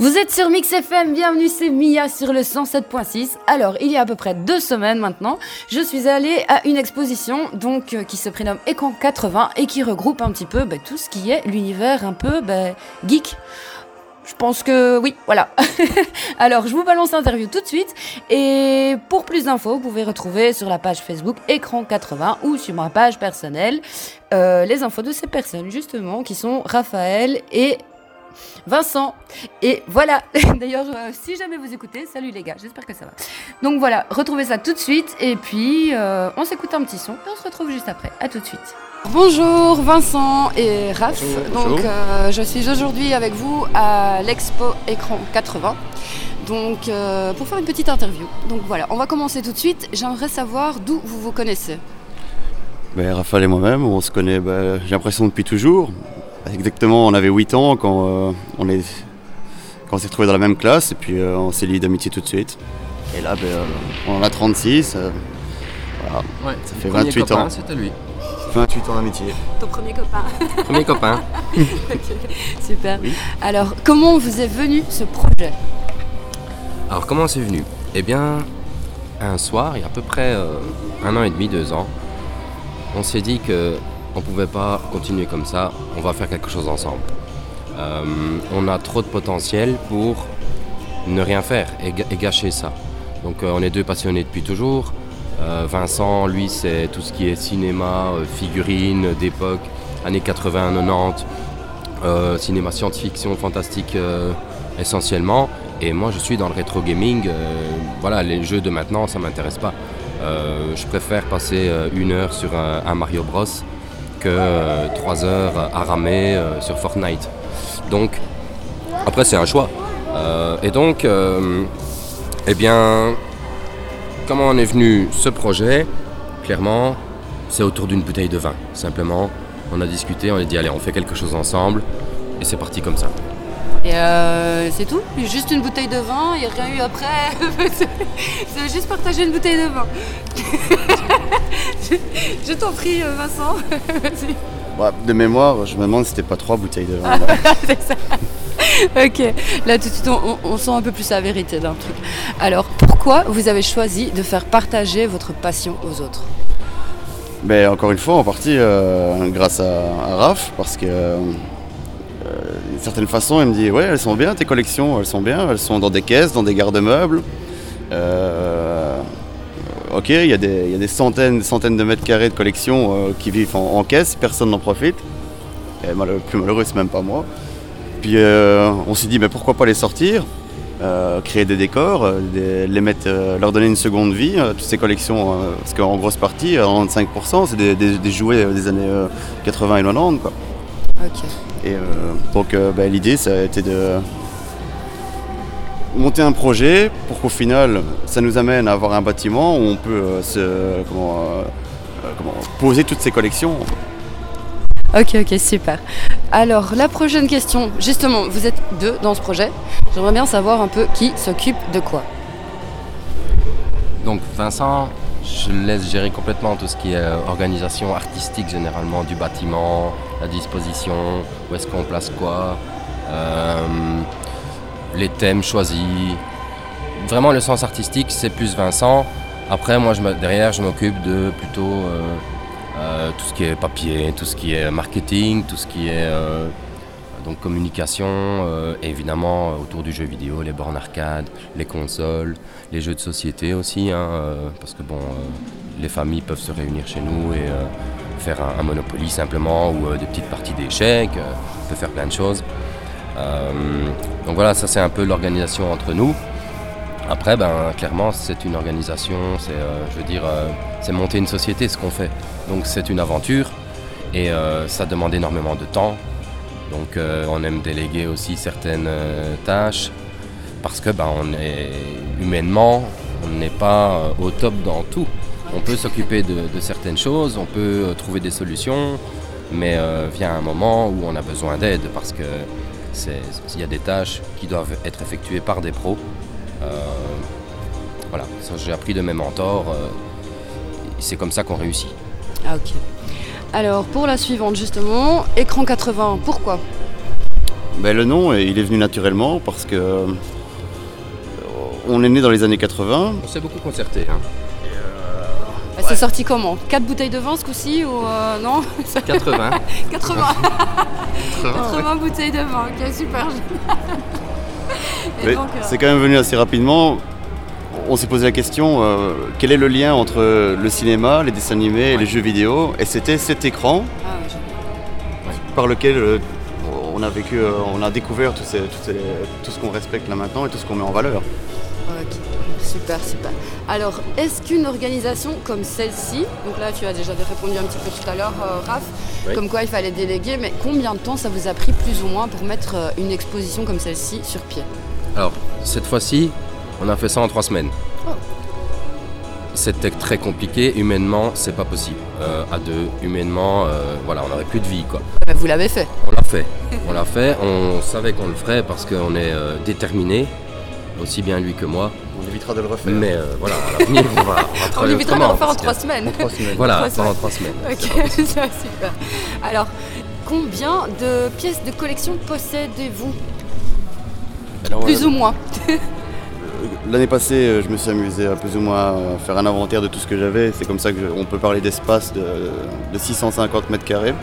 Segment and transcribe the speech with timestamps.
[0.00, 3.30] Vous êtes sur Mix FM, bienvenue, c'est Mia sur le 107.6.
[3.48, 6.76] Alors, il y a à peu près deux semaines maintenant, je suis allée à une
[6.76, 10.76] exposition donc euh, qui se prénomme Écran 80 et qui regroupe un petit peu bah,
[10.84, 12.76] tout ce qui est l'univers un peu bah,
[13.08, 13.34] geek.
[14.24, 15.48] Je pense que oui, voilà.
[16.38, 17.92] Alors, je vous balance l'interview tout de suite.
[18.30, 22.72] Et pour plus d'infos, vous pouvez retrouver sur la page Facebook Écran 80 ou sur
[22.72, 23.80] ma page personnelle
[24.32, 27.78] euh, les infos de ces personnes, justement, qui sont Raphaël et
[28.66, 29.14] Vincent.
[29.62, 30.22] Et voilà.
[30.60, 33.12] D'ailleurs, euh, si jamais vous écoutez, salut les gars, j'espère que ça va.
[33.62, 35.16] Donc voilà, retrouvez ça tout de suite.
[35.20, 38.12] Et puis, euh, on s'écoute un petit son et on se retrouve juste après.
[38.20, 38.74] À tout de suite.
[39.12, 41.22] Bonjour Vincent et Raph.
[41.54, 45.76] Donc, euh, je suis aujourd'hui avec vous à l'Expo Écran 80.
[46.46, 48.26] Donc, euh, pour faire une petite interview.
[48.48, 49.88] Donc voilà, on va commencer tout de suite.
[49.92, 51.78] J'aimerais savoir d'où vous vous connaissez.
[52.96, 55.90] Ben, Raphaël et moi-même, on se connaît, ben, j'ai l'impression, depuis toujours.
[56.52, 58.82] Exactement, on avait 8 ans quand euh, on est
[59.88, 62.10] quand on s'est retrouvés dans la même classe et puis euh, on s'est liés d'amitié
[62.10, 62.58] tout de suite.
[63.16, 63.64] Et là, ben, euh,
[64.06, 64.94] on en a 36.
[64.96, 65.10] euh,
[66.02, 66.18] voilà.
[66.46, 67.50] Ouais, Ça fait premier 28 copain, ans.
[67.50, 67.90] C'était lui.
[68.54, 69.26] 28 ans d'amitié.
[69.60, 70.24] Ton premier copain.
[70.64, 71.20] Premier copain.
[72.66, 72.98] Super.
[73.02, 73.12] Oui.
[73.42, 75.52] Alors, comment vous est venu ce projet?
[76.90, 77.62] Alors comment c'est venu?
[77.94, 78.38] Eh bien,
[79.20, 80.54] un soir, il y a à peu près euh,
[81.04, 81.86] un an et demi, deux ans,
[82.96, 83.74] on s'est dit que
[84.18, 85.70] on pouvait pas continuer comme ça.
[85.96, 87.02] On va faire quelque chose ensemble.
[87.78, 88.02] Euh,
[88.52, 90.26] on a trop de potentiel pour
[91.06, 92.72] ne rien faire et, gâcher ça.
[93.22, 94.92] Donc euh, on est deux passionnés depuis toujours.
[95.40, 99.60] Euh, Vincent, lui, c'est tout ce qui est cinéma, figurines d'époque,
[100.04, 101.24] années 80-90,
[102.04, 103.96] euh, cinéma science-fiction, fantastique
[104.80, 105.48] essentiellement.
[105.80, 107.30] Et moi, je suis dans le rétro gaming.
[108.00, 109.72] voilà, les jeux de maintenant, ça m'intéresse pas.
[110.20, 113.44] Je préfère passer une heure sur un Mario Bros
[114.20, 117.28] que euh, trois heures à ramer euh, sur Fortnite.
[117.90, 118.10] Donc,
[119.06, 119.68] après, c'est un choix.
[120.14, 121.64] Euh, et donc, euh,
[122.46, 123.14] eh bien,
[124.26, 125.86] comment on est venu ce projet?
[126.44, 126.96] Clairement,
[127.48, 128.54] c'est autour d'une bouteille de vin.
[128.74, 129.30] Simplement,
[129.72, 131.82] on a discuté, on a dit allez, on fait quelque chose ensemble,
[132.40, 133.08] et c'est parti comme ça.
[133.84, 137.06] Et euh, c'est tout Juste une bouteille de vin, il n'y a rien eu après
[137.70, 139.86] C'est juste partager une bouteille de vin.
[141.90, 141.96] je
[142.48, 143.56] je t'en prie, Vincent.
[144.78, 147.18] Ouais, de mémoire, je me demande si c'était pas trois bouteilles de vin.
[147.18, 147.26] là.
[147.66, 147.94] c'est ça.
[149.04, 149.34] Ok,
[149.66, 151.96] là tout de suite on, on sent un peu plus la vérité d'un truc.
[152.38, 156.22] Alors pourquoi vous avez choisi de faire partager votre passion aux autres?
[157.42, 161.18] Mais encore une fois, en partie euh, grâce à, à Raph, parce que euh,
[162.78, 165.50] d'une certaine façon, il me dit Ouais, elles sont bien tes collections, elles sont bien,
[165.50, 167.22] elles sont dans des caisses, dans des garde-meubles.
[167.90, 169.00] Euh,
[169.92, 173.56] ok, il y, a des- centaines, centaines de mètres carrés de collections euh, qui vivent
[173.56, 174.94] en, caisse, personne n'en profite.
[175.82, 177.24] Et le plus malheureux, c'est même pas moi.
[178.00, 180.24] Puis euh, on s'est dit Mais pourquoi pas les sortir
[181.24, 183.08] créer des décors, les mettre,
[183.40, 187.56] leur donner une seconde vie, toutes ces collections, parce qu'en grosse partie, euh, 95%, c'est
[187.56, 189.08] des, jouets des années euh,
[189.44, 190.20] 80 et 90.
[190.20, 190.32] Quoi.
[191.04, 191.24] Ok.
[191.64, 191.80] Et euh,
[192.32, 193.98] donc euh, bah, l'idée, ça a été de
[195.96, 199.76] monter un projet pour qu'au final, ça nous amène à avoir un bâtiment où on
[199.76, 201.24] peut euh, se, comment,
[202.16, 203.56] comment, poser toutes ces collections.
[204.98, 205.78] Ok, ok, super.
[206.32, 209.50] Alors la prochaine question, justement, vous êtes deux dans ce projet.
[209.94, 212.02] J'aimerais bien savoir un peu qui s'occupe de quoi.
[214.04, 214.88] Donc Vincent,
[215.28, 220.28] je laisse gérer complètement tout ce qui est euh, organisation artistique généralement du bâtiment, la
[220.28, 222.56] disposition, où est-ce qu'on place quoi,
[223.10, 223.66] euh,
[224.94, 225.78] les thèmes choisis.
[227.08, 229.06] Vraiment le sens artistique c'est plus Vincent.
[229.50, 231.84] Après moi derrière je m'occupe de plutôt
[232.78, 236.08] euh, tout ce qui est papier, tout ce qui est marketing, tout ce qui est
[237.24, 242.34] donc communication, euh, évidemment euh, autour du jeu vidéo, les bornes arcade, les consoles,
[242.72, 245.00] les jeux de société aussi, hein, euh, parce que bon,
[245.80, 247.46] les familles peuvent se réunir chez nous et
[248.18, 252.12] faire un, un Monopoly simplement ou des petites parties d'échecs, on peut faire plein de
[252.12, 252.42] choses.
[254.26, 256.14] Donc voilà, ça c'est un peu l'organisation entre nous.
[257.08, 259.52] Après, ben, clairement, c'est une organisation, c'est,
[259.92, 260.22] je veux dire,
[260.80, 262.10] c'est monter une société, ce qu'on fait.
[262.48, 263.50] Donc c'est une aventure
[264.14, 264.30] et
[264.66, 265.96] ça demande énormément de temps.
[266.70, 269.90] Donc euh, on aime déléguer aussi certaines euh, tâches
[270.62, 271.70] parce que est
[272.20, 272.84] humainement,
[273.24, 275.06] on n'est pas euh, au top dans tout.
[275.54, 278.98] On peut s'occuper de, certaines choses, on peut trouver des solutions,
[279.50, 279.78] mais
[280.14, 282.22] vient un moment où on a besoin d'aide parce que
[283.54, 285.96] il y a des tâches qui doivent être effectuées par des pros.
[288.10, 288.26] Voilà,
[288.58, 289.74] j'ai appris de mes mentors.
[290.98, 291.94] c'est comme ça qu'on réussit.
[292.46, 292.74] Ah ok.
[293.52, 296.58] Alors pour la suivante justement, écran 80, pourquoi?
[297.78, 300.06] Ben, Le nom, il est venu naturellement parce que euh,
[301.88, 303.14] on est né dans les années 80.
[303.24, 304.06] On s'est beaucoup concerté.
[304.10, 304.18] Hein.
[305.76, 306.56] Bah, C'est sorti comment?
[306.68, 308.60] 4 bouteilles de vin ce coup-ci ou euh, non?
[309.06, 309.50] 80.
[309.92, 310.24] 80
[311.42, 313.26] 80 bouteilles de vin, ok super.
[315.22, 316.98] Et Mais donc, euh, C'est quand même venu assez rapidement.
[317.88, 320.18] On s'est posé la question euh, quel est le lien entre
[320.54, 322.74] le cinéma, les dessins animés et les jeux vidéo?
[322.78, 326.18] Et c'était cet écran ah, ouais, par lequel euh,
[326.94, 328.96] on a vécu, euh, on a découvert ces- ces-
[329.42, 331.22] tout ce qu'on respecte là maintenant et tout ce qu'on met en valeur.
[331.98, 332.16] Ok,
[332.62, 333.30] super, super.
[333.68, 337.90] Alors, est-ce qu'une organisation comme celle-ci, donc là tu as déjà répondu un petit peu
[337.90, 338.82] tout à l'heure, euh, Raph,
[339.26, 339.34] Oui.
[339.34, 342.08] comme quoi il fallait déléguer, mais combien de temps ça vous a pris plus ou
[342.08, 344.62] moins pour mettre une exposition comme celle-ci sur pied?
[345.16, 345.32] Alors,
[345.64, 346.30] cette fois-ci,
[346.80, 347.70] on a fait ça en trois semaines.
[348.06, 348.10] Oh.
[349.54, 351.96] C'était très compliqué, humainement, c'est pas possible.
[352.20, 355.00] Euh, à deux, humainement, euh, voilà, on n'aurait plus de vie, quoi.
[355.26, 355.88] Bah, Vous l'avez fait.
[356.06, 356.46] On l'a fait.
[356.88, 360.26] On l'a fait, on savait qu'on le ferait parce qu'on est euh, déterminé,
[361.02, 361.90] aussi bien lui que moi.
[362.22, 362.92] On évitera de le refaire.
[362.94, 365.48] Mais euh, voilà, à l'avenir, on va, on va On travailler évitera de le refaire
[365.50, 366.12] en trois semaines.
[366.18, 366.54] Trois semaines.
[366.56, 367.14] Voilà, Trois semaines.
[367.14, 367.52] trois semaines.
[367.70, 368.92] Ok, ça va super.
[369.42, 369.66] Alors,
[370.24, 373.12] combien de pièces de collection possédez-vous
[374.66, 375.34] Alors, Plus euh, ou moins.
[376.90, 379.80] L'année passée, euh, je me suis amusé à plus ou moins à faire un inventaire
[379.80, 380.50] de tout ce que j'avais.
[380.52, 382.22] C'est comme ça qu'on peut parler d'espace de,
[382.92, 384.14] de 650 mètres carrés.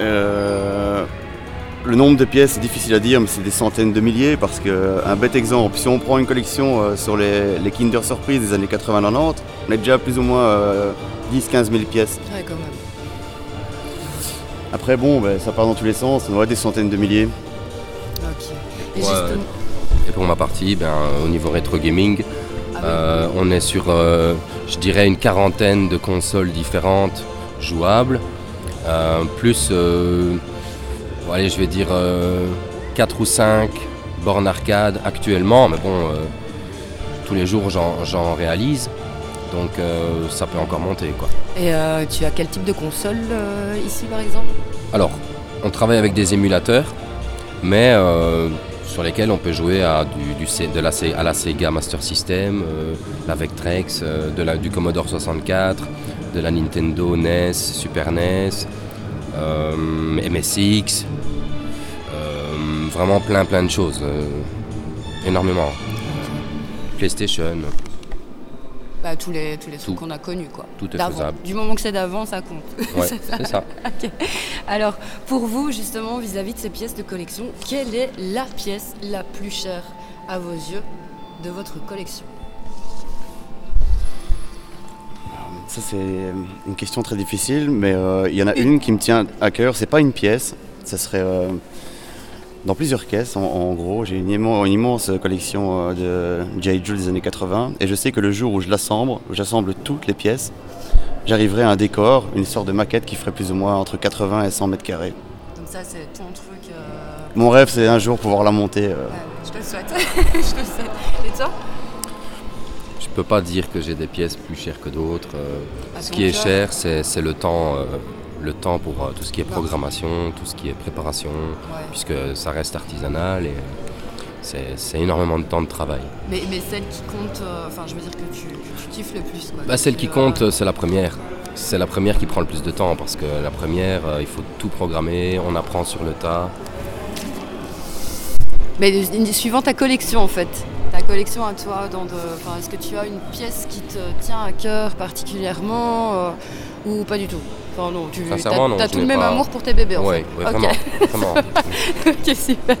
[0.00, 1.04] Euh,
[1.84, 4.58] le nombre de pièces, c'est difficile à dire, mais c'est des centaines de milliers parce
[4.58, 8.40] que, un bête exemple, si on prend une collection euh, sur les, les Kinder Surprise
[8.40, 9.34] des années 80-90,
[9.68, 10.58] on est déjà à plus ou moins
[11.32, 12.18] 10-15 000 pièces.
[12.34, 12.64] Ouais, quand même.
[14.72, 17.28] Après, bon, ben, ça part dans tous les sens, on aurait des centaines de milliers.
[18.22, 18.46] Ok.
[18.96, 19.06] Et Ouais.
[20.08, 20.94] Et pour ma partie, ben,
[21.24, 22.22] au niveau rétro gaming,
[22.74, 24.34] Ah euh, on est sur, euh,
[24.66, 27.22] je dirais, une quarantaine de consoles différentes
[27.60, 28.20] jouables,
[28.86, 30.36] euh, plus, euh,
[31.26, 31.88] bon, allez, je vais dire,
[32.94, 33.70] 4 ou 5
[34.24, 36.24] bornes arcade actuellement, mais bon, euh,
[37.26, 38.88] tous les jours j'en réalise,
[39.52, 41.08] donc euh, ça peut encore monter.
[41.18, 41.28] Quoi.
[41.58, 44.48] Et euh, tu as quel type de console euh, ici par exemple?
[44.92, 45.10] Alors,
[45.64, 46.86] on travaille avec des émulateurs,
[47.62, 48.48] mais euh,
[48.98, 52.94] sur lesquels on peut jouer à, de la, Sega Master System, euh,
[53.28, 55.86] la Vectrex, euh, la, du Commodore 64,
[56.34, 58.66] de la Nintendo NES, Super NES,
[59.36, 59.76] euh,
[60.28, 61.06] MSX,
[62.92, 64.00] vraiment plein plein de choses,
[65.24, 65.70] énormément.
[66.98, 67.54] PlayStation,
[69.02, 70.66] Bah tous les tous les trucs qu'on a connus quoi.
[70.76, 71.38] tout est faisable.
[71.44, 72.64] Du moment que c'est d'avant, ça compte.
[72.96, 73.62] Ouais, C'est ça.
[74.66, 74.94] Alors
[75.26, 79.50] pour vous justement vis-à-vis de ces pièces de collection, quelle est la pièce la plus
[79.50, 79.84] chère
[80.28, 80.82] à vos yeux
[81.44, 82.24] de votre collection?
[85.68, 85.96] Ça, c'est
[86.66, 89.50] une question très difficile, mais euh, il y en a une qui me tient à
[89.50, 89.76] cœur.
[89.76, 90.54] C'est pas une pièce,
[90.84, 91.48] ça serait euh,
[92.68, 93.36] dans plusieurs caisses.
[93.36, 96.80] En, en gros, j'ai une, immen- une immense collection euh, de J.
[96.84, 99.74] Jules des années 80, et je sais que le jour où je l'assemble, où j'assemble
[99.74, 100.52] toutes les pièces,
[101.26, 104.44] j'arriverai à un décor, une sorte de maquette qui ferait plus ou moins entre 80
[104.44, 105.14] et 100 mètres carrés.
[105.56, 106.70] Donc ça c'est ton truc.
[106.70, 106.78] euh,
[107.34, 108.86] Mon rêve, c'est un jour pouvoir la monter.
[108.86, 109.08] euh,
[109.44, 109.92] je te le souhaite.
[110.16, 110.90] je te le souhaite.
[111.26, 111.50] Et toi?
[113.00, 115.30] Je peux pas dire que j'ai des pièces plus chères que d'autres.
[115.34, 115.58] euh,
[115.96, 117.84] À Ce qui est cher, c'est c'est le temps, euh,
[118.40, 121.80] le temps pour euh, tout ce qui est programmation, tout ce qui est préparation, Ouais.
[121.90, 123.54] puisque ça reste artisanal et
[124.42, 126.00] c'est énormément de temps de travail.
[126.30, 129.20] Mais, mais celle qui compte, euh, enfin je veux dire que tu, tu kiffes le
[129.20, 129.64] plus quoi.
[129.66, 131.16] Bah, celle qui euh, compte, c'est la première.
[131.54, 134.42] C'est la première qui prend le plus de temps parce que la première, il faut
[134.58, 136.48] tout programmer, on apprend sur le tas.
[138.78, 139.02] Mais
[139.32, 140.46] suivant ta collection en fait.
[141.08, 142.10] Collection à toi, dans de...
[142.34, 146.30] enfin, est-ce que tu as une pièce qui te tient à cœur particulièrement euh,
[146.84, 147.40] ou pas du tout?
[147.76, 149.96] Enfin non, tu Sincèrement, as, non, je tout le même pas- amour pour tes bébés
[149.96, 150.44] en Ouais, fait.
[150.44, 150.60] ouais, Ok.
[150.60, 151.34] vraiment, vraiment.
[152.06, 152.76] ok, super.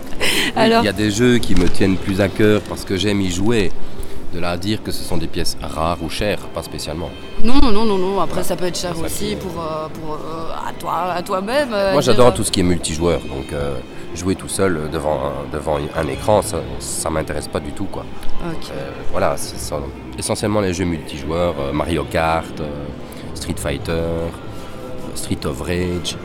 [0.54, 3.20] Alors, Il y a des jeux qui me tiennent plus à cœur parce que j'aime
[3.22, 3.72] y jouer.
[4.32, 7.08] De là à dire que ce sont des pièces rares ou chères, pas spécialement.
[7.42, 8.20] non, non, non, non.
[8.20, 11.22] Après, ça peut être cher Ça, aussi peut- pour, euh, pour euh, à toi, à
[11.22, 11.70] toi-même.
[11.72, 13.54] euh, Moi j'adore tout ce qui est multijoueur, donc
[14.14, 17.84] jouer tout seul devant un, devant un écran, ça, ça m'intéresse pas du tout.
[17.86, 18.04] Quoi.
[19.12, 19.56] Voilà, c'est
[20.18, 22.60] essentiellement les jeux multijoueurs, Mario Kart,
[23.34, 24.02] Street Fighter,
[25.14, 26.16] Street of Rage,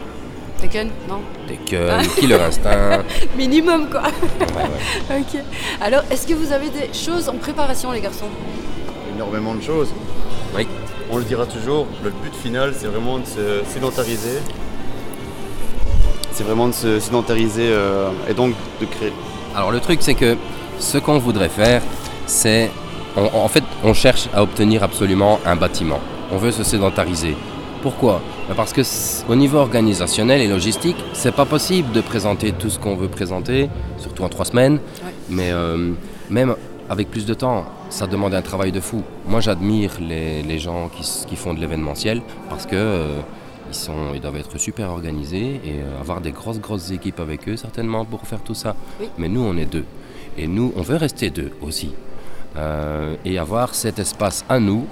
[0.63, 3.03] Tekken Non Tekken, Killer Instinct.
[3.37, 4.03] Minimum quoi.
[4.03, 4.63] Ouais,
[5.09, 5.19] ouais.
[5.19, 5.41] ok.
[5.81, 8.29] Alors, est-ce que vous avez des choses en préparation, les garçons?
[9.13, 9.89] Énormément de choses.
[10.55, 10.65] Oui.
[11.11, 14.39] On le dira toujours, le but final, c'est vraiment de se sédentariser.
[16.31, 19.11] C'est vraiment de se sédentariser euh, et donc de créer.
[19.53, 20.37] Alors le truc c'est que
[20.79, 21.81] ce qu'on voudrait faire,
[22.25, 22.71] c'est
[23.17, 25.99] en fait on cherche à obtenir absolument un bâtiment.
[26.31, 27.35] On veut se sédentariser.
[27.83, 28.21] Pourquoi?
[28.47, 28.81] Ben Parce que
[29.29, 33.69] au niveau organisationnel et logistique, c'est pas possible de présenter tout ce qu'on veut présenter,
[33.97, 34.75] surtout en trois semaines.
[34.75, 35.11] Ouais.
[35.29, 35.91] Mais euh,
[36.29, 36.55] même
[36.89, 39.03] avec plus de temps, ça demande un travail de fou.
[39.27, 43.19] Moi, j'admire les, les gens qui, qui font de l'événementiel parce que euh,
[43.69, 47.49] ils, sont, ils doivent être super organisés et euh, avoir des grosses, grosses équipes avec
[47.49, 48.77] eux, certainement, pour faire tout ça.
[49.01, 49.09] Oui.
[49.17, 49.85] Mais nous, on est deux.
[50.37, 51.91] Et nous, on veut rester deux aussi.
[52.55, 54.85] Euh, et avoir cet espace à nous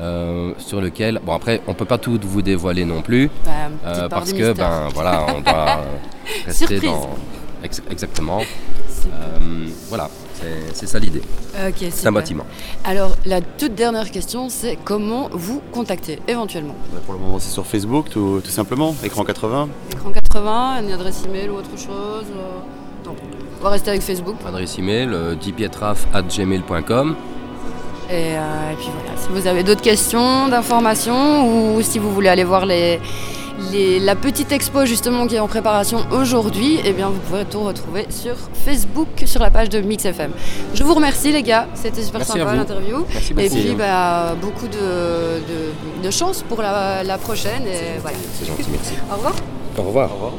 [0.00, 3.50] euh, sur lequel, bon après, on peut pas tout vous dévoiler non plus, Bah,
[3.86, 4.54] euh, parce que mystère.
[4.54, 5.80] ben voilà, on doit
[6.46, 6.90] rester Surprise.
[6.90, 7.10] dans
[7.62, 8.40] ex- exactement.
[8.40, 10.08] Euh, voilà,
[10.72, 11.20] c'est- ça l'idée.
[11.68, 12.44] Ok, C'est un bâtiment.
[12.84, 16.74] Alors, la toute dernière question, c'est comment vous contacter éventuellement?
[16.92, 19.68] Bah, Pour le moment, c'est sur Facebook, tout, tout simplement, écran 80.
[19.92, 23.14] Écran 80, une adresse email ou autre chose euh, Non,
[23.60, 24.36] on va rester avec Facebook.
[24.46, 27.16] Adresse email euh, dpietraf@gmail.com.
[28.10, 32.28] Et, euh, et puis voilà, si vous avez d'autres questions, d'informations ou si vous voulez
[32.28, 33.00] aller voir les,
[33.72, 37.60] les- la petite expo justement qui est en préparation aujourd'hui, eh bien vous pouvez tout
[37.60, 38.34] retrouver sur
[38.64, 40.32] Facebook, sur la page de Mix FM.
[40.74, 43.04] Je vous remercie les gars, c'était super Merci sympa l'interview.
[43.12, 48.18] Merci, Et puis bah, beaucoup de, de, de chance pour la, la prochaine et voilà.
[48.38, 48.94] C'est gentil, merci.
[49.10, 49.34] Au revoir.
[49.78, 50.10] Au revoir.
[50.10, 50.32] Au revoir.